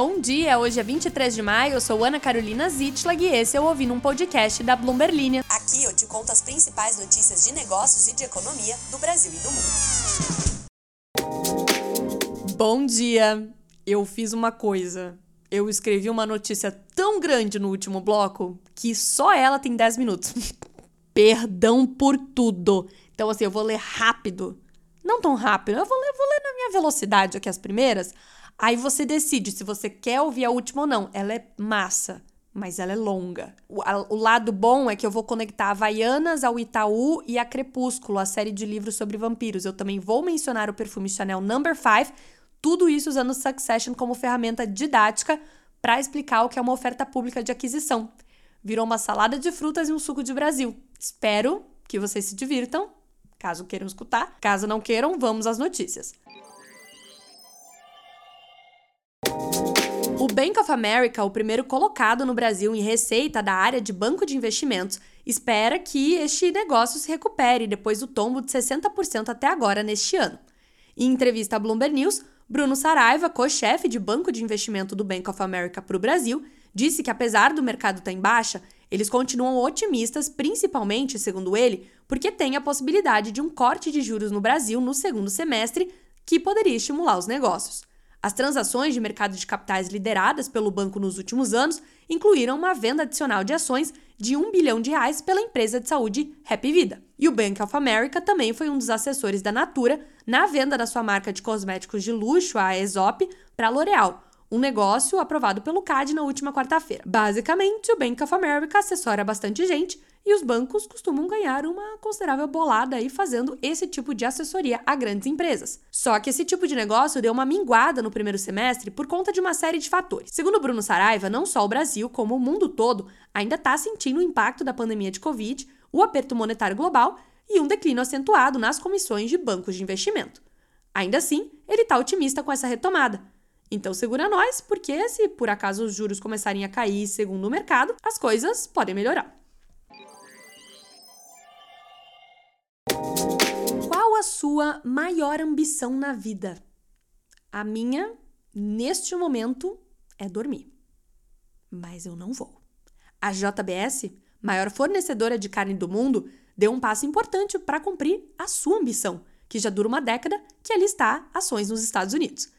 Bom 0.00 0.20
dia, 0.20 0.56
hoje 0.60 0.78
é 0.78 0.82
23 0.84 1.34
de 1.34 1.42
maio, 1.42 1.74
eu 1.74 1.80
sou 1.80 2.04
Ana 2.04 2.20
Carolina 2.20 2.68
Zitlag 2.70 3.20
e 3.20 3.34
esse 3.34 3.56
é 3.56 3.60
o 3.60 3.64
Ouvindo 3.64 3.92
um 3.92 3.98
Podcast 3.98 4.62
da 4.62 4.76
Bloomberg 4.76 5.12
Linha. 5.12 5.44
Aqui 5.48 5.82
eu 5.82 5.92
te 5.92 6.06
conto 6.06 6.30
as 6.30 6.40
principais 6.40 7.00
notícias 7.00 7.44
de 7.44 7.52
negócios 7.52 8.06
e 8.06 8.14
de 8.14 8.22
economia 8.22 8.76
do 8.92 8.98
Brasil 8.98 9.32
e 9.32 9.38
do 9.38 9.50
mundo. 9.50 9.66
Bom 12.56 12.86
dia! 12.86 13.52
Eu 13.84 14.04
fiz 14.04 14.32
uma 14.32 14.52
coisa. 14.52 15.18
Eu 15.50 15.68
escrevi 15.68 16.08
uma 16.08 16.24
notícia 16.24 16.70
tão 16.94 17.18
grande 17.18 17.58
no 17.58 17.68
último 17.68 18.00
bloco 18.00 18.56
que 18.76 18.94
só 18.94 19.34
ela 19.34 19.58
tem 19.58 19.74
10 19.74 19.96
minutos. 19.96 20.32
Perdão 21.12 21.84
por 21.84 22.16
tudo. 22.16 22.88
Então, 23.12 23.28
assim, 23.28 23.42
eu 23.42 23.50
vou 23.50 23.64
ler 23.64 23.80
rápido. 23.80 24.60
Não 25.08 25.20
tão 25.20 25.34
rápido, 25.34 25.78
eu 25.78 25.86
vou 25.86 25.98
ler, 25.98 26.12
vou 26.16 26.26
ler 26.28 26.40
na 26.44 26.54
minha 26.54 26.70
velocidade 26.70 27.36
aqui 27.36 27.48
as 27.48 27.58
primeiras 27.58 28.14
Aí 28.58 28.74
você 28.74 29.06
decide 29.06 29.52
se 29.52 29.62
você 29.62 29.88
quer 29.88 30.20
ouvir 30.20 30.44
a 30.44 30.50
última 30.50 30.82
ou 30.82 30.86
não. 30.86 31.08
Ela 31.12 31.32
é 31.34 31.46
massa, 31.56 32.20
mas 32.52 32.80
ela 32.80 32.92
é 32.92 32.96
longa. 32.96 33.54
O, 33.68 33.80
a, 33.82 33.98
o 34.12 34.16
lado 34.16 34.50
bom 34.50 34.90
é 34.90 34.96
que 34.96 35.06
eu 35.06 35.10
vou 35.12 35.22
conectar 35.22 35.70
Havaianas 35.70 36.42
ao 36.42 36.58
Itaú 36.58 37.22
e 37.24 37.38
a 37.38 37.44
Crepúsculo, 37.44 38.18
a 38.18 38.26
série 38.26 38.50
de 38.50 38.66
livros 38.66 38.96
sobre 38.96 39.16
vampiros. 39.16 39.64
Eu 39.64 39.72
também 39.72 40.00
vou 40.00 40.24
mencionar 40.24 40.68
o 40.68 40.74
perfume 40.74 41.08
Chanel 41.08 41.40
Number 41.40 41.76
5, 41.76 42.12
tudo 42.60 42.88
isso 42.88 43.08
usando 43.08 43.32
Succession 43.32 43.94
como 43.94 44.12
ferramenta 44.12 44.66
didática 44.66 45.40
para 45.80 46.00
explicar 46.00 46.42
o 46.42 46.48
que 46.48 46.58
é 46.58 46.62
uma 46.62 46.72
oferta 46.72 47.06
pública 47.06 47.44
de 47.44 47.52
aquisição. 47.52 48.10
Virou 48.64 48.84
uma 48.84 48.98
salada 48.98 49.38
de 49.38 49.52
frutas 49.52 49.88
e 49.88 49.92
um 49.92 50.00
suco 50.00 50.24
de 50.24 50.34
Brasil. 50.34 50.76
Espero 50.98 51.64
que 51.86 52.00
vocês 52.00 52.24
se 52.24 52.34
divirtam, 52.34 52.90
caso 53.38 53.64
queiram 53.64 53.86
escutar. 53.86 54.36
Caso 54.40 54.66
não 54.66 54.80
queiram, 54.80 55.18
vamos 55.18 55.46
às 55.46 55.58
notícias. 55.58 56.12
O 60.20 60.26
Bank 60.26 60.58
of 60.58 60.72
America, 60.72 61.22
o 61.22 61.30
primeiro 61.30 61.62
colocado 61.62 62.26
no 62.26 62.34
Brasil 62.34 62.74
em 62.74 62.80
receita 62.80 63.40
da 63.40 63.52
área 63.52 63.80
de 63.80 63.92
banco 63.92 64.26
de 64.26 64.36
investimentos, 64.36 65.00
espera 65.24 65.78
que 65.78 66.14
este 66.14 66.50
negócio 66.50 66.98
se 66.98 67.08
recupere 67.08 67.68
depois 67.68 68.00
do 68.00 68.06
tombo 68.08 68.40
de 68.40 68.50
60% 68.50 69.28
até 69.28 69.46
agora 69.46 69.82
neste 69.82 70.16
ano. 70.16 70.38
Em 70.96 71.12
entrevista 71.12 71.54
à 71.54 71.58
Bloomberg 71.60 71.94
News, 71.94 72.24
Bruno 72.48 72.74
Saraiva, 72.74 73.30
co-chefe 73.30 73.86
de 73.86 73.98
banco 73.98 74.32
de 74.32 74.42
investimento 74.42 74.96
do 74.96 75.04
Bank 75.04 75.30
of 75.30 75.40
America 75.40 75.80
para 75.80 75.96
o 75.96 76.00
Brasil, 76.00 76.44
disse 76.74 77.02
que 77.02 77.10
apesar 77.10 77.52
do 77.52 77.62
mercado 77.62 77.98
estar 77.98 78.10
em 78.10 78.20
baixa, 78.20 78.60
eles 78.90 79.10
continuam 79.10 79.56
otimistas, 79.62 80.28
principalmente, 80.28 81.18
segundo 81.18 81.56
ele, 81.56 81.90
porque 82.06 82.32
tem 82.32 82.56
a 82.56 82.60
possibilidade 82.60 83.32
de 83.32 83.40
um 83.40 83.50
corte 83.50 83.90
de 83.90 84.00
juros 84.00 84.30
no 84.30 84.40
Brasil 84.40 84.80
no 84.80 84.94
segundo 84.94 85.28
semestre 85.28 85.92
que 86.24 86.40
poderia 86.40 86.76
estimular 86.76 87.18
os 87.18 87.26
negócios. 87.26 87.82
As 88.22 88.32
transações 88.32 88.94
de 88.94 89.00
mercado 89.00 89.36
de 89.36 89.46
capitais 89.46 89.88
lideradas 89.88 90.48
pelo 90.48 90.70
banco 90.70 90.98
nos 90.98 91.18
últimos 91.18 91.54
anos 91.54 91.80
incluíram 92.08 92.56
uma 92.56 92.74
venda 92.74 93.04
adicional 93.04 93.44
de 93.44 93.52
ações 93.52 93.94
de 94.18 94.36
1 94.36 94.50
bilhão 94.50 94.80
de 94.80 94.90
reais 94.90 95.20
pela 95.20 95.40
empresa 95.40 95.78
de 95.78 95.88
saúde 95.88 96.34
Happy 96.48 96.72
Vida. 96.72 97.00
E 97.16 97.28
o 97.28 97.32
Bank 97.32 97.62
of 97.62 97.76
America 97.76 98.20
também 98.20 98.52
foi 98.52 98.68
um 98.68 98.76
dos 98.76 98.90
assessores 98.90 99.40
da 99.40 99.52
Natura 99.52 100.00
na 100.26 100.46
venda 100.46 100.76
da 100.76 100.86
sua 100.86 101.02
marca 101.02 101.32
de 101.32 101.40
cosméticos 101.40 102.02
de 102.02 102.10
luxo, 102.10 102.58
a 102.58 102.66
Aesop, 102.68 103.28
para 103.56 103.68
a 103.68 103.70
L'Oréal, 103.70 104.24
um 104.50 104.58
negócio 104.58 105.18
aprovado 105.18 105.60
pelo 105.60 105.82
CAD 105.82 106.14
na 106.14 106.22
última 106.22 106.52
quarta-feira. 106.52 107.02
Basicamente, 107.06 107.92
o 107.92 107.98
Bank 107.98 108.22
of 108.22 108.34
America 108.34 108.78
assessora 108.78 109.22
bastante 109.22 109.66
gente 109.66 110.00
e 110.24 110.34
os 110.34 110.42
bancos 110.42 110.86
costumam 110.86 111.26
ganhar 111.26 111.64
uma 111.66 111.98
considerável 111.98 112.46
bolada 112.46 112.96
aí 112.96 113.08
fazendo 113.08 113.58
esse 113.62 113.86
tipo 113.86 114.14
de 114.14 114.24
assessoria 114.24 114.80
a 114.84 114.94
grandes 114.94 115.26
empresas. 115.26 115.80
Só 115.90 116.18
que 116.18 116.30
esse 116.30 116.44
tipo 116.44 116.66
de 116.66 116.74
negócio 116.74 117.22
deu 117.22 117.32
uma 117.32 117.44
minguada 117.44 118.02
no 118.02 118.10
primeiro 118.10 118.38
semestre 118.38 118.90
por 118.90 119.06
conta 119.06 119.32
de 119.32 119.40
uma 119.40 119.54
série 119.54 119.78
de 119.78 119.88
fatores. 119.88 120.30
Segundo 120.32 120.60
Bruno 120.60 120.82
Saraiva, 120.82 121.30
não 121.30 121.46
só 121.46 121.64
o 121.64 121.68
Brasil, 121.68 122.08
como 122.10 122.36
o 122.36 122.40
mundo 122.40 122.68
todo, 122.68 123.06
ainda 123.32 123.54
está 123.54 123.76
sentindo 123.76 124.18
o 124.18 124.22
impacto 124.22 124.64
da 124.64 124.74
pandemia 124.74 125.10
de 125.10 125.20
Covid, 125.20 125.68
o 125.92 126.02
aperto 126.02 126.34
monetário 126.34 126.76
global 126.76 127.18
e 127.48 127.60
um 127.60 127.66
declínio 127.66 128.02
acentuado 128.02 128.58
nas 128.58 128.78
comissões 128.78 129.30
de 129.30 129.38
bancos 129.38 129.74
de 129.74 129.82
investimento. 129.82 130.42
Ainda 130.94 131.18
assim, 131.18 131.50
ele 131.66 131.82
está 131.82 131.96
otimista 131.96 132.42
com 132.42 132.52
essa 132.52 132.66
retomada. 132.66 133.22
Então 133.70 133.92
segura 133.92 134.28
nós, 134.28 134.60
porque 134.60 135.08
se 135.08 135.28
por 135.28 135.50
acaso 135.50 135.84
os 135.84 135.94
juros 135.94 136.20
começarem 136.20 136.64
a 136.64 136.68
cair 136.68 137.06
segundo 137.06 137.46
o 137.46 137.50
mercado, 137.50 137.94
as 138.02 138.18
coisas 138.18 138.66
podem 138.66 138.94
melhorar. 138.94 139.38
a 144.18 144.22
sua 144.22 144.80
maior 144.84 145.40
ambição 145.40 145.96
na 145.96 146.12
vida? 146.12 146.60
A 147.52 147.62
minha, 147.62 148.12
neste 148.52 149.14
momento, 149.14 149.78
é 150.18 150.28
dormir. 150.28 150.72
Mas 151.70 152.04
eu 152.04 152.16
não 152.16 152.32
vou. 152.32 152.60
A 153.20 153.30
JBS, 153.30 154.10
maior 154.42 154.70
fornecedora 154.70 155.38
de 155.38 155.48
carne 155.48 155.74
do 155.74 155.88
mundo, 155.88 156.28
deu 156.56 156.72
um 156.72 156.80
passo 156.80 157.06
importante 157.06 157.58
para 157.60 157.78
cumprir 157.78 158.24
a 158.36 158.48
sua 158.48 158.78
ambição, 158.78 159.24
que 159.48 159.60
já 159.60 159.70
dura 159.70 159.86
uma 159.86 160.00
década, 160.00 160.42
que 160.64 160.72
é 160.72 160.78
listar 160.78 161.30
ações 161.32 161.70
nos 161.70 161.82
Estados 161.82 162.12
Unidos. 162.12 162.50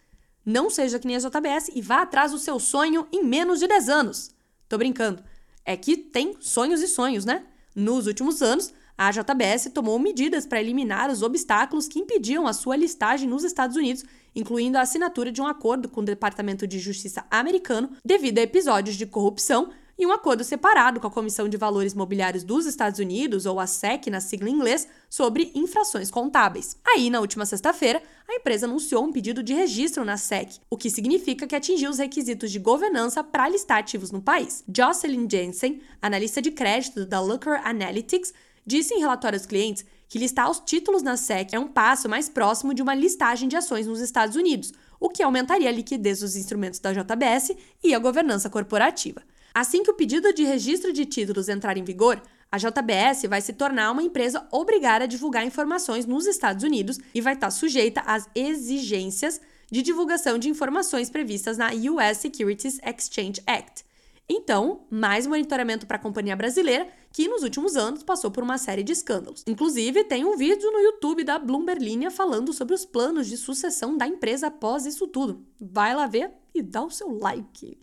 Não 0.46 0.70
seja 0.70 1.00
que 1.00 1.08
nem 1.08 1.16
a 1.16 1.20
JBS 1.20 1.72
e 1.76 1.82
vá 1.82 2.02
atrás 2.02 2.32
do 2.32 2.38
seu 2.38 2.60
sonho 2.60 3.08
em 3.12 3.24
menos 3.24 3.60
de 3.60 3.68
10 3.68 3.90
anos. 3.90 4.32
Tô 4.68 4.78
brincando. 4.78 5.24
É 5.66 5.76
que 5.76 5.98
tem 5.98 6.36
sonhos 6.40 6.82
e 6.82 6.88
sonhos, 6.88 7.26
né? 7.26 7.44
Nos 7.76 8.08
últimos 8.08 8.42
anos, 8.42 8.74
a 8.98 9.12
JBS 9.12 9.72
tomou 9.74 9.98
medidas 9.98 10.46
para 10.46 10.60
eliminar 10.60 11.10
os 11.10 11.22
obstáculos 11.22 11.88
que 11.88 12.00
impediam 12.00 12.46
a 12.46 12.54
sua 12.54 12.76
listagem 12.76 13.30
nos 13.30 13.44
Estados 13.44 13.78
Unidos, 13.78 14.04
incluindo 14.36 14.78
a 14.78 14.82
assinatura 14.82 15.32
de 15.32 15.42
um 15.42 15.48
acordo 15.48 15.88
com 15.88 16.02
o 16.02 16.06
Departamento 16.06 16.68
de 16.68 16.80
Justiça 16.80 17.26
americano 17.32 17.92
devido 18.04 18.40
a 18.40 18.42
episódios 18.42 18.98
de 18.98 19.06
corrupção 19.06 19.70
e 20.00 20.06
um 20.06 20.14
acordo 20.14 20.46
separado 20.46 20.98
com 20.98 21.08
a 21.08 21.12
Comissão 21.12 21.50
de 21.50 21.58
Valores 21.58 21.94
Mobiliários 21.94 22.46
dos 22.46 22.66
Estados 22.66 23.02
Unidos, 23.02 23.46
ou 23.46 23.60
a 23.60 23.68
SEC 23.68 24.08
na 24.10 24.22
sigla 24.22 24.50
em 24.50 24.54
inglês, 24.54 24.88
sobre 25.10 25.52
infrações 25.54 26.10
contábeis. 26.10 26.78
Aí, 26.88 27.10
na 27.10 27.20
última 27.20 27.46
sexta-feira, 27.46 28.02
a 28.26 28.36
empresa 28.36 28.66
anunciou 28.66 29.04
um 29.04 29.12
pedido 29.12 29.44
de 29.44 29.54
registro 29.54 30.06
na 30.06 30.16
SEC, 30.16 30.62
o 30.70 30.78
que 30.78 30.90
significa 30.90 31.46
que 31.46 31.56
atingiu 31.56 31.92
os 31.92 31.98
requisitos 31.98 32.50
de 32.50 32.60
governança 32.60 33.22
para 33.22 33.50
listar 33.50 33.80
ativos 33.80 34.10
no 34.10 34.22
país. 34.22 34.64
Jocelyn 34.74 35.28
Jensen, 35.30 35.82
analista 36.02 36.42
de 36.42 36.52
crédito 36.52 37.06
da 37.06 37.20
Looker 37.20 37.62
Analytics, 37.68 38.34
disse 38.66 38.94
em 38.94 39.00
relatório 39.00 39.38
aos 39.38 39.46
clientes 39.46 39.86
que 40.08 40.18
listar 40.18 40.50
os 40.50 40.62
títulos 40.62 41.04
na 41.04 41.18
SEC 41.18 41.54
é 41.54 41.60
um 41.60 41.68
passo 41.68 42.08
mais 42.08 42.30
próximo 42.30 42.74
de 42.74 42.82
uma 42.82 42.96
listagem 42.96 43.50
de 43.50 43.58
ações 43.58 43.86
nos 43.86 44.00
Estados 44.00 44.38
Unidos, 44.38 44.72
o 44.98 45.10
que 45.10 45.22
aumentaria 45.22 45.68
a 45.68 45.74
liquidez 45.74 46.22
dos 46.22 46.38
instrumentos 46.38 46.80
da 46.80 46.94
JBS 46.94 47.52
e 47.84 47.94
a 47.94 48.00
governança 48.00 48.50
corporativa. 48.50 49.22
Assim 49.54 49.84
que 49.84 49.92
o 49.92 49.96
pedido 49.96 50.34
de 50.34 50.44
registro 50.44 50.94
de 50.94 51.06
títulos 51.06 51.50
entrar 51.50 51.78
em 51.78 51.84
vigor, 51.84 52.22
a 52.52 52.58
JBS 52.58 53.24
vai 53.30 53.42
se 53.42 53.54
tornar 53.54 53.92
uma 53.92 54.02
empresa 54.02 54.48
obrigada 54.52 55.04
a 55.04 55.08
divulgar 55.08 55.46
informações 55.46 56.06
nos 56.06 56.26
Estados 56.26 56.64
Unidos 56.64 57.00
e 57.14 57.22
vai 57.22 57.34
estar 57.34 57.52
sujeita 57.52 58.02
às 58.02 58.28
exigências 58.34 59.40
de 59.72 59.82
divulgação 59.82 60.40
de 60.40 60.50
informações 60.50 61.10
previstas 61.10 61.58
na 61.58 61.70
US 61.70 62.18
Securities 62.18 62.80
Exchange 62.84 63.42
Act. 63.46 63.86
Então, 64.28 64.82
mais 64.92 65.26
monitoramento 65.26 65.88
para 65.88 65.98
a 65.98 66.00
companhia 66.00 66.36
brasileira, 66.36 66.88
que 67.12 67.28
nos 67.28 67.42
últimos 67.42 67.76
anos 67.76 68.04
passou 68.04 68.30
por 68.30 68.44
uma 68.44 68.60
série 68.60 68.84
de 68.84 68.92
escândalos. 68.92 69.44
Inclusive, 69.48 70.04
tem 70.04 70.24
um 70.24 70.38
vídeo 70.38 70.72
no 70.72 70.80
YouTube 70.80 71.24
da 71.24 71.40
Bloomberg 71.40 71.84
Linha 71.84 72.12
falando 72.12 72.54
sobre 72.54 72.76
os 72.76 72.86
planos 72.86 73.26
de 73.26 73.36
sucessão 73.36 73.98
da 73.98 74.08
empresa 74.08 74.48
após 74.48 74.86
isso 74.86 75.08
tudo. 75.08 75.44
Vai 75.60 75.96
lá 75.96 76.06
ver 76.06 76.32
e 76.54 76.62
dá 76.62 76.84
o 76.84 76.92
seu 76.92 77.12
like. 77.12 77.80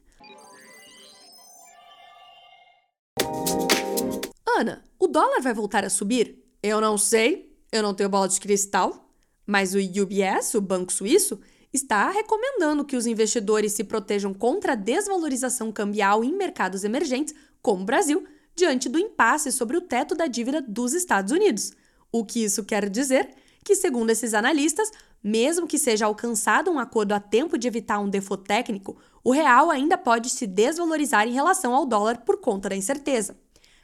Ana, 4.58 4.82
o 4.98 5.06
dólar 5.06 5.42
vai 5.42 5.52
voltar 5.52 5.84
a 5.84 5.90
subir? 5.90 6.42
Eu 6.62 6.80
não 6.80 6.96
sei, 6.96 7.54
eu 7.70 7.82
não 7.82 7.92
tenho 7.92 8.08
bola 8.08 8.26
de 8.26 8.40
cristal, 8.40 9.10
mas 9.46 9.74
o 9.74 9.78
UBS, 9.78 10.54
o 10.54 10.62
Banco 10.62 10.90
Suíço, 10.90 11.38
está 11.70 12.08
recomendando 12.08 12.82
que 12.82 12.96
os 12.96 13.06
investidores 13.06 13.72
se 13.72 13.84
protejam 13.84 14.32
contra 14.32 14.72
a 14.72 14.74
desvalorização 14.74 15.70
cambial 15.70 16.24
em 16.24 16.34
mercados 16.34 16.84
emergentes, 16.84 17.34
como 17.60 17.82
o 17.82 17.84
Brasil, 17.84 18.24
diante 18.54 18.88
do 18.88 18.98
impasse 18.98 19.52
sobre 19.52 19.76
o 19.76 19.82
teto 19.82 20.14
da 20.14 20.26
dívida 20.26 20.62
dos 20.62 20.94
Estados 20.94 21.32
Unidos. 21.32 21.72
O 22.10 22.24
que 22.24 22.42
isso 22.42 22.64
quer 22.64 22.88
dizer? 22.88 23.28
Que, 23.62 23.76
segundo 23.76 24.08
esses 24.08 24.32
analistas, 24.32 24.90
mesmo 25.22 25.66
que 25.66 25.78
seja 25.78 26.06
alcançado 26.06 26.70
um 26.70 26.78
acordo 26.78 27.12
a 27.12 27.20
tempo 27.20 27.58
de 27.58 27.68
evitar 27.68 27.98
um 27.98 28.08
default 28.08 28.44
técnico, 28.44 28.96
o 29.22 29.32
real 29.32 29.70
ainda 29.70 29.98
pode 29.98 30.30
se 30.30 30.46
desvalorizar 30.46 31.28
em 31.28 31.32
relação 31.32 31.74
ao 31.74 31.84
dólar 31.84 32.22
por 32.24 32.38
conta 32.38 32.70
da 32.70 32.76
incerteza. 32.76 33.36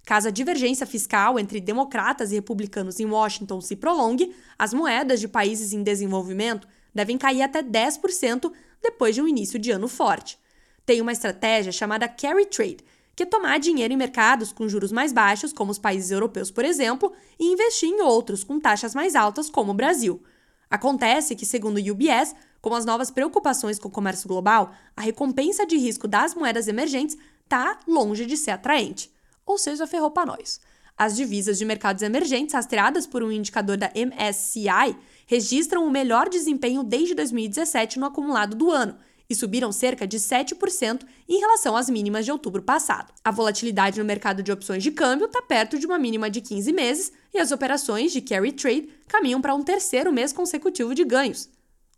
Caso 0.04 0.28
a 0.28 0.30
divergência 0.30 0.86
fiscal 0.86 1.38
entre 1.38 1.60
democratas 1.60 2.32
e 2.32 2.34
republicanos 2.34 2.98
em 2.98 3.06
Washington 3.06 3.60
se 3.60 3.76
prolongue, 3.76 4.34
as 4.58 4.74
moedas 4.74 5.20
de 5.20 5.28
países 5.28 5.72
em 5.72 5.82
desenvolvimento 5.82 6.66
devem 6.94 7.16
cair 7.16 7.42
até 7.42 7.62
10% 7.62 8.52
depois 8.82 9.14
de 9.14 9.22
um 9.22 9.28
início 9.28 9.58
de 9.58 9.70
ano 9.70 9.88
forte. 9.88 10.38
Tem 10.84 11.00
uma 11.00 11.12
estratégia 11.12 11.70
chamada 11.70 12.08
carry 12.08 12.46
trade, 12.46 12.84
que 13.14 13.22
é 13.22 13.26
tomar 13.26 13.60
dinheiro 13.60 13.94
em 13.94 13.96
mercados 13.96 14.52
com 14.52 14.68
juros 14.68 14.90
mais 14.90 15.12
baixos, 15.12 15.52
como 15.52 15.70
os 15.70 15.78
países 15.78 16.10
europeus, 16.10 16.50
por 16.50 16.64
exemplo, 16.64 17.12
e 17.38 17.52
investir 17.52 17.88
em 17.88 18.00
outros 18.02 18.42
com 18.42 18.58
taxas 18.58 18.94
mais 18.94 19.14
altas, 19.14 19.48
como 19.48 19.70
o 19.70 19.74
Brasil. 19.74 20.20
Acontece 20.68 21.36
que, 21.36 21.46
segundo 21.46 21.76
o 21.76 21.92
UBS, 21.92 22.34
Com 22.62 22.76
as 22.76 22.84
novas 22.84 23.10
preocupações 23.10 23.76
com 23.76 23.88
o 23.88 23.90
comércio 23.90 24.28
global, 24.28 24.72
a 24.96 25.02
recompensa 25.02 25.66
de 25.66 25.76
risco 25.76 26.06
das 26.06 26.32
moedas 26.32 26.68
emergentes 26.68 27.18
está 27.42 27.80
longe 27.88 28.24
de 28.24 28.36
ser 28.36 28.52
atraente. 28.52 29.10
Ou 29.46 29.58
seja, 29.58 29.86
ferrou 29.86 30.10
para 30.10 30.26
nós. 30.26 30.60
As 30.96 31.16
divisas 31.16 31.58
de 31.58 31.64
mercados 31.64 32.02
emergentes, 32.02 32.54
rastreadas 32.54 33.06
por 33.06 33.22
um 33.22 33.32
indicador 33.32 33.76
da 33.76 33.90
MSCI, 33.94 34.96
registram 35.26 35.86
o 35.86 35.90
melhor 35.90 36.28
desempenho 36.28 36.82
desde 36.82 37.14
2017 37.14 37.98
no 37.98 38.06
acumulado 38.06 38.54
do 38.54 38.70
ano 38.70 38.96
e 39.28 39.34
subiram 39.34 39.72
cerca 39.72 40.06
de 40.06 40.18
7% 40.18 41.06
em 41.28 41.40
relação 41.40 41.74
às 41.74 41.88
mínimas 41.88 42.24
de 42.24 42.30
outubro 42.30 42.62
passado. 42.62 43.12
A 43.24 43.30
volatilidade 43.30 43.98
no 43.98 44.04
mercado 44.04 44.42
de 44.42 44.52
opções 44.52 44.82
de 44.82 44.90
câmbio 44.90 45.26
está 45.26 45.40
perto 45.40 45.78
de 45.78 45.86
uma 45.86 45.98
mínima 45.98 46.28
de 46.28 46.40
15 46.42 46.72
meses 46.72 47.12
e 47.32 47.38
as 47.38 47.50
operações 47.50 48.12
de 48.12 48.20
carry 48.20 48.52
trade 48.52 48.90
caminham 49.08 49.40
para 49.40 49.54
um 49.54 49.62
terceiro 49.62 50.12
mês 50.12 50.32
consecutivo 50.32 50.94
de 50.94 51.04
ganhos. 51.04 51.48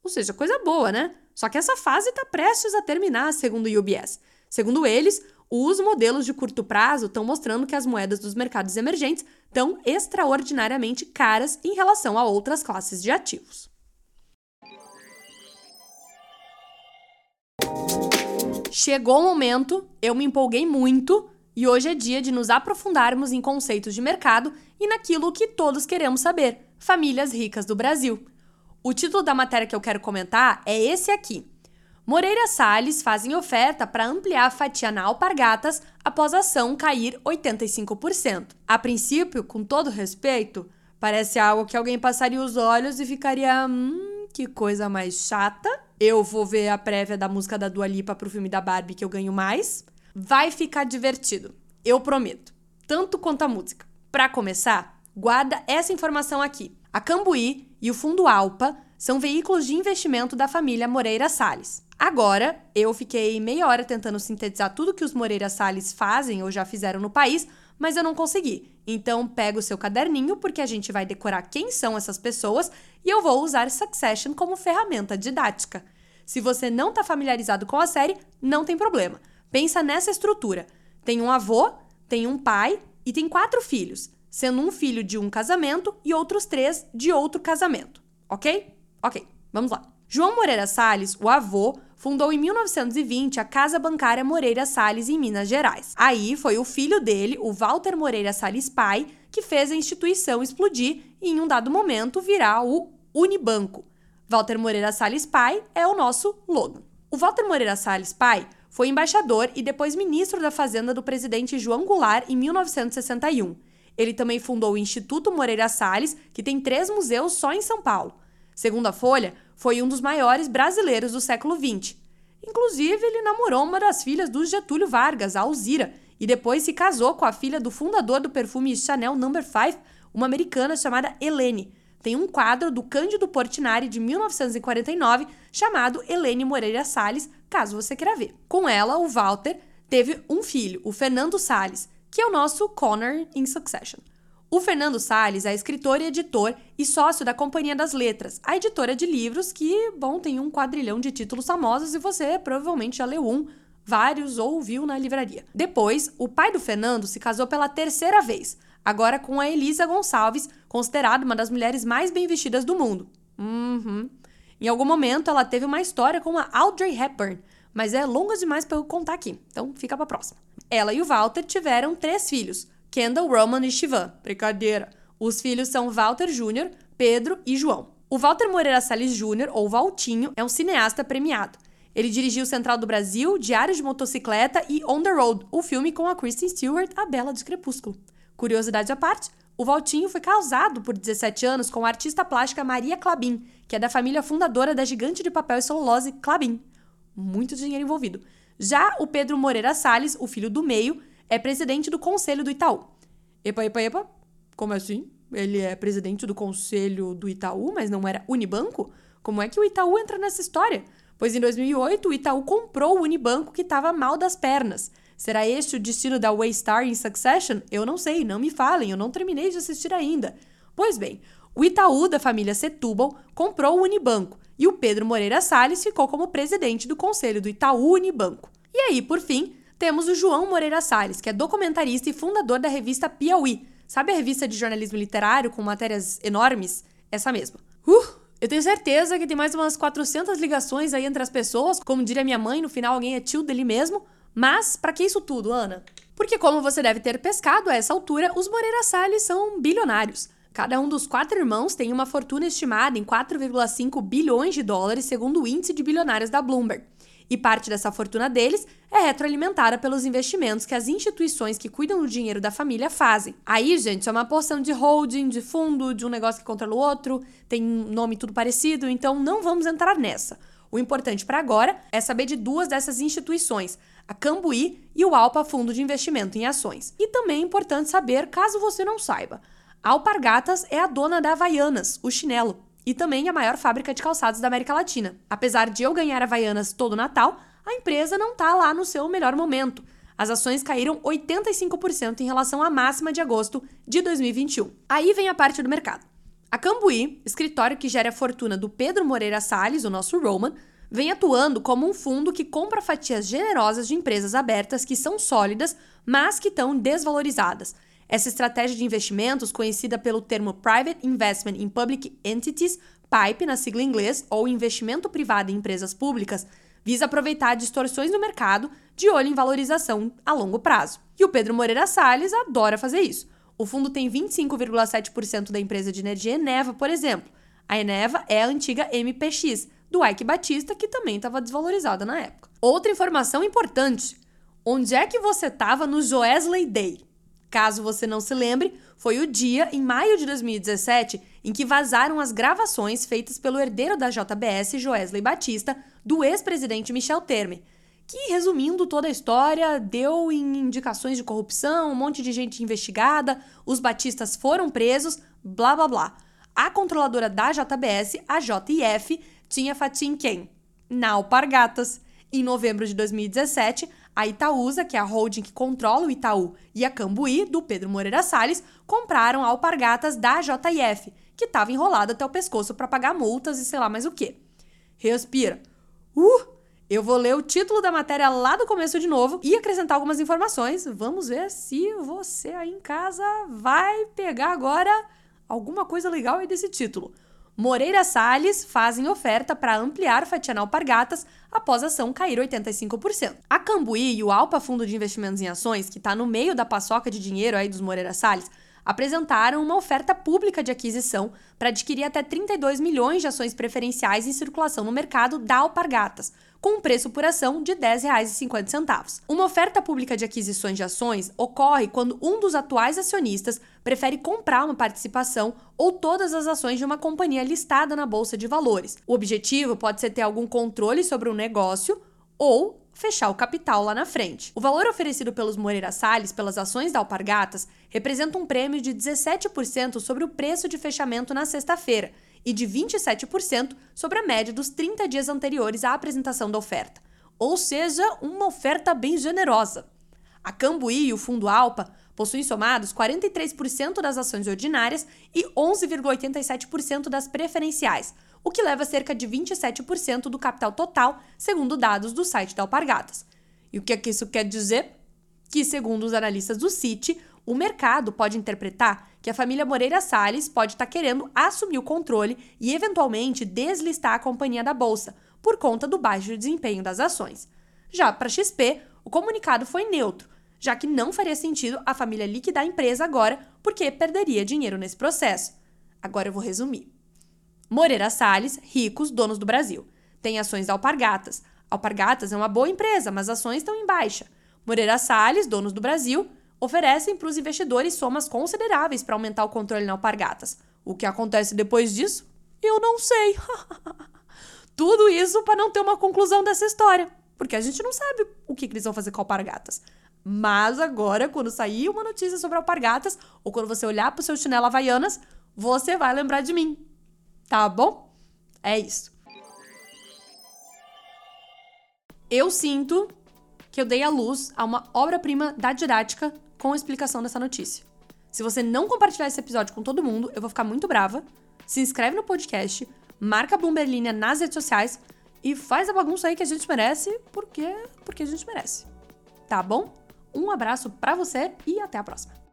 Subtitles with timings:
[0.02, 1.12] Ou seja, coisa boa, né?
[1.35, 4.20] Só que essa fase está prestes a terminar, segundo o UBS.
[4.49, 5.20] Segundo eles,
[5.50, 11.06] os modelos de curto prazo estão mostrando que as moedas dos mercados emergentes estão extraordinariamente
[11.06, 13.70] caras em relação a outras classes de ativos.
[18.73, 23.40] Chegou o momento, eu me empolguei muito e hoje é dia de nos aprofundarmos em
[23.40, 28.26] conceitos de mercado e naquilo que todos queremos saber: famílias ricas do Brasil.
[28.82, 31.47] O título da matéria que eu quero comentar é esse aqui.
[32.06, 38.48] Moreira Salles fazem oferta para ampliar a fatia na Alpargatas após a ação cair 85%.
[38.68, 40.68] A princípio, com todo respeito,
[41.00, 45.68] parece algo que alguém passaria os olhos e ficaria, hum, que coisa mais chata.
[45.98, 49.04] Eu vou ver a prévia da música da Dua Lipa pro filme da Barbie que
[49.04, 49.82] eu ganho mais.
[50.14, 52.52] Vai ficar divertido, eu prometo.
[52.86, 53.86] Tanto quanto a música.
[54.12, 56.76] Para começar, guarda essa informação aqui.
[56.92, 61.82] A Cambuí e o Fundo Alpa são veículos de investimento da família Moreira Salles.
[62.06, 66.62] Agora, eu fiquei meia hora tentando sintetizar tudo que os Moreira Salles fazem ou já
[66.62, 67.48] fizeram no país,
[67.78, 68.70] mas eu não consegui.
[68.86, 72.70] Então, pega o seu caderninho, porque a gente vai decorar quem são essas pessoas
[73.02, 75.82] e eu vou usar Succession como ferramenta didática.
[76.26, 79.18] Se você não está familiarizado com a série, não tem problema.
[79.50, 80.66] Pensa nessa estrutura:
[81.06, 81.72] tem um avô,
[82.06, 86.44] tem um pai e tem quatro filhos, sendo um filho de um casamento e outros
[86.44, 88.02] três de outro casamento.
[88.28, 88.76] Ok?
[89.02, 89.90] Ok, vamos lá.
[90.06, 95.49] João Moreira Salles, o avô, fundou em 1920 a Casa Bancária Moreira Salles em Minas
[95.49, 95.94] Gerais.
[95.96, 101.02] Aí foi o filho dele, o Walter Moreira Salles pai, que fez a instituição explodir
[101.20, 103.85] e em um dado momento virar o Unibanco.
[104.29, 106.82] Walter Moreira Salles pai é o nosso logo.
[107.11, 111.85] O Walter Moreira Salles pai foi embaixador e depois ministro da Fazenda do presidente João
[111.85, 113.55] Goulart em 1961.
[113.97, 118.14] Ele também fundou o Instituto Moreira Salles, que tem três museus só em São Paulo.
[118.55, 121.96] Segundo a Folha, foi um dos maiores brasileiros do século XX.
[122.46, 127.14] Inclusive, ele namorou uma das filhas do Getúlio Vargas, a Alzira, e depois se casou
[127.14, 129.32] com a filha do fundador do perfume Chanel No.
[129.32, 129.78] 5,
[130.12, 131.72] uma americana chamada Helene.
[132.02, 138.14] Tem um quadro do Cândido Portinari de 1949 chamado Helene Moreira Salles, caso você queira
[138.14, 138.34] ver.
[138.46, 139.58] Com ela, o Walter
[139.88, 144.00] teve um filho, o Fernando Salles, que é o nosso Connor in Succession.
[144.54, 148.94] O Fernando Salles é escritor e editor e sócio da Companhia das Letras, a editora
[148.94, 153.28] de livros que, bom, tem um quadrilhão de títulos famosos e você provavelmente já leu
[153.28, 153.48] um,
[153.84, 155.44] vários ou viu na livraria.
[155.52, 160.48] Depois, o pai do Fernando se casou pela terceira vez, agora com a Elisa Gonçalves,
[160.68, 163.08] considerada uma das mulheres mais bem vestidas do mundo.
[163.36, 164.08] Uhum.
[164.60, 167.42] Em algum momento, ela teve uma história com a Audrey Hepburn,
[167.72, 170.38] mas é longa demais para eu contar aqui, então fica para próxima.
[170.70, 174.12] Ela e o Walter tiveram três filhos, Kendall, Roman e Shivan.
[174.23, 174.88] Brincadeira.
[175.19, 177.88] Os filhos são Walter Jr., Pedro e João.
[178.08, 181.58] O Walter Moreira Salles Jr., ou Valtinho, é um cineasta premiado.
[181.93, 186.07] Ele dirigiu Central do Brasil, Diário de Motocicleta e On the Road, o filme com
[186.07, 187.97] a Kristen Stewart, a Bela de Crepúsculo.
[188.37, 189.28] Curiosidade à parte,
[189.59, 193.78] o Valtinho foi casado por 17 anos com a artista plástica Maria Clabin, que é
[193.80, 196.62] da família fundadora da gigante de papel e celulose Clabin.
[197.16, 198.21] Muito dinheiro envolvido.
[198.57, 202.85] Já o Pedro Moreira Salles, o filho do meio, é presidente do conselho do Itaú.
[203.44, 204.06] Epa, epa, epa.
[204.56, 205.10] Como assim?
[205.32, 208.90] Ele é presidente do conselho do Itaú, mas não era Unibanco?
[209.22, 210.82] Como é que o Itaú entra nessa história?
[211.18, 214.90] Pois em 2008 o Itaú comprou o Unibanco que estava mal das pernas.
[215.16, 217.60] Será este o destino da Waystar em Succession?
[217.70, 220.34] Eu não sei, não me falem, eu não terminei de assistir ainda.
[220.74, 221.20] Pois bem,
[221.54, 226.28] o Itaú da família Setúbal comprou o Unibanco e o Pedro Moreira Salles ficou como
[226.28, 228.50] presidente do conselho do Itaú Unibanco.
[228.72, 232.69] E aí, por fim, temos o João Moreira Salles, que é documentarista e fundador da
[232.69, 233.66] revista Piauí.
[233.87, 236.85] Sabe a revista de jornalismo literário com matérias enormes?
[237.11, 237.61] Essa mesma.
[237.87, 238.04] Uh,
[238.40, 241.81] eu tenho certeza que tem mais umas 400 ligações aí entre as pessoas.
[241.81, 244.04] Como diria minha mãe, no final alguém é tio dele mesmo.
[244.35, 245.85] Mas, para que isso tudo, Ana?
[246.16, 250.28] Porque, como você deve ter pescado a essa altura, os Moreira Salles são bilionários.
[250.52, 255.43] Cada um dos quatro irmãos tem uma fortuna estimada em 4,5 bilhões de dólares, segundo
[255.43, 256.85] o índice de bilionários da Bloomberg
[257.28, 262.09] e parte dessa fortuna deles é retroalimentada pelos investimentos que as instituições que cuidam do
[262.09, 263.35] dinheiro da família fazem.
[263.45, 266.78] Aí, gente, é uma porção de holding, de fundo, de um negócio que controla o
[266.78, 270.38] outro, tem nome tudo parecido, então não vamos entrar nessa.
[270.71, 275.45] O importante para agora é saber de duas dessas instituições, a Cambuí e o Alpa
[275.45, 276.95] Fundo de Investimento em Ações.
[276.99, 279.40] E também é importante saber, caso você não saiba,
[279.83, 284.03] a Alpargatas é a dona da Havaianas, o chinelo, e também a maior fábrica de
[284.03, 285.17] calçados da América Latina.
[285.29, 289.35] Apesar de eu ganhar Havaianas todo Natal, a empresa não está lá no seu melhor
[289.35, 289.83] momento.
[290.17, 294.71] As ações caíram 85% em relação à máxima de agosto de 2021.
[294.88, 296.07] Aí vem a parte do mercado.
[296.50, 300.55] A Cambuí, escritório que gera a fortuna do Pedro Moreira Salles, o nosso Roman,
[300.88, 305.76] vem atuando como um fundo que compra fatias generosas de empresas abertas que são sólidas,
[306.07, 307.75] mas que estão desvalorizadas.
[308.08, 312.78] Essa estratégia de investimentos, conhecida pelo termo Private Investment in Public Entities,
[313.11, 316.46] PIPE na sigla em inglês, ou investimento privado em empresas públicas,
[316.84, 321.00] visa aproveitar distorções no mercado de olho em valorização a longo prazo.
[321.18, 323.28] E o Pedro Moreira Salles adora fazer isso.
[323.56, 327.32] O fundo tem 25,7% da empresa de energia Eneva, por exemplo.
[327.68, 332.50] A Eneva é a antiga MPX, do Ike Batista, que também estava desvalorizada na época.
[332.61, 334.20] Outra informação importante:
[334.64, 336.99] onde é que você estava no Joesley Day?
[337.54, 342.18] Caso você não se lembre, foi o dia, em maio de 2017, em que vazaram
[342.18, 347.62] as gravações feitas pelo herdeiro da JBS, Joesley Batista, do ex-presidente Michel Temer,
[348.08, 353.40] que, resumindo toda a história, deu em indicações de corrupção, um monte de gente investigada,
[353.64, 356.16] os batistas foram presos, blá blá blá.
[356.56, 360.50] A controladora da JBS, a JIF, tinha fatia em quem?
[360.90, 362.00] Na Alpargatas.
[362.32, 366.85] Em novembro de 2017, a Itaúsa, que é a holding que controla o Itaú, e
[366.85, 372.30] a Cambuí, do Pedro Moreira Salles, compraram Alpargatas da JIF, que estava enrolada até o
[372.30, 374.37] pescoço para pagar multas e sei lá mais o que.
[374.97, 375.61] Respira.
[376.16, 376.54] Uh!
[376.88, 380.21] Eu vou ler o título da matéria lá do começo de novo e acrescentar algumas
[380.21, 380.85] informações.
[380.85, 384.90] Vamos ver se você aí em casa vai pegar agora
[385.49, 387.12] alguma coisa legal aí desse título.
[387.56, 393.37] Moreira Salles fazem oferta para ampliar fatia na Alpargatas após a ação cair 85%.
[393.49, 396.64] A Cambuí e o Alpa Fundo de Investimentos em Ações, que está no meio da
[396.64, 398.50] paçoca de dinheiro aí dos Moreira Salles,
[398.85, 404.33] apresentaram uma oferta pública de aquisição para adquirir até 32 milhões de ações preferenciais em
[404.33, 409.21] circulação no mercado da Alpargatas, com um preço por ação de R$ 10,50.
[409.29, 414.64] Uma oferta pública de aquisições de ações ocorre quando um dos atuais acionistas prefere comprar
[414.64, 418.97] uma participação ou todas as ações de uma companhia listada na bolsa de valores.
[419.07, 422.00] O objetivo pode ser ter algum controle sobre o negócio
[422.38, 424.52] ou fechar o capital lá na frente.
[424.54, 430.00] O valor oferecido pelos Moreira Salles pelas ações da Alpargatas representa um prêmio de 17%
[430.00, 432.12] sobre o preço de fechamento na sexta-feira
[432.44, 437.02] e de 27% sobre a média dos 30 dias anteriores à apresentação da oferta.
[437.38, 439.86] Ou seja, uma oferta bem generosa.
[440.42, 447.26] A Cambuí e o Fundo Alpa possuem somados 43% das ações ordinárias e 11,87% das
[447.26, 452.54] preferenciais, o que leva a cerca de 27% do capital total, segundo dados do site
[452.54, 453.24] da Alpargatas.
[453.72, 454.92] E o que é que isso quer dizer?
[455.50, 460.48] Que, segundo os analistas do Citi, o mercado pode interpretar que a família Moreira Salles
[460.48, 465.88] pode estar querendo assumir o controle e eventualmente deslistar a companhia da bolsa por conta
[465.88, 467.48] do baixo desempenho das ações.
[467.90, 470.28] Já para XP, o comunicado foi neutro,
[470.60, 474.96] já que não faria sentido a família liquidar a empresa agora porque perderia dinheiro nesse
[474.96, 475.54] processo.
[476.02, 476.93] Agora eu vou resumir.
[477.68, 479.87] Moreira Salles, ricos, donos do Brasil.
[480.21, 481.42] Tem ações da Alpargatas.
[481.71, 484.26] Alpargatas é uma boa empresa, mas ações estão em baixa.
[484.66, 486.28] Moreira Salles, donos do Brasil,
[486.61, 490.59] oferecem para os investidores somas consideráveis para aumentar o controle na Alpargatas.
[490.85, 492.26] O que acontece depois disso?
[492.62, 493.37] Eu não sei.
[494.76, 498.54] Tudo isso para não ter uma conclusão dessa história, porque a gente não sabe o
[498.54, 499.83] que, que eles vão fazer com Alpargatas.
[500.25, 504.37] Mas agora, quando sair uma notícia sobre Alpargatas, ou quando você olhar para o seu
[504.37, 505.21] chinelo Havaianas,
[505.54, 506.78] você vai lembrar de mim.
[507.48, 508.10] Tá bom?
[508.62, 509.12] É isso.
[512.30, 513.08] Eu sinto
[513.70, 517.84] que eu dei a luz a uma obra-prima da didática com a explicação dessa notícia.
[518.30, 521.22] Se você não compartilhar esse episódio com todo mundo, eu vou ficar muito brava.
[521.66, 522.88] Se inscreve no podcast,
[523.20, 524.98] marca a Bloomberlinia nas redes sociais
[525.42, 527.74] e faz a bagunça aí que a gente merece, porque
[528.04, 528.86] porque a gente merece.
[529.46, 529.92] Tá bom?
[530.34, 532.43] Um abraço para você e até a próxima.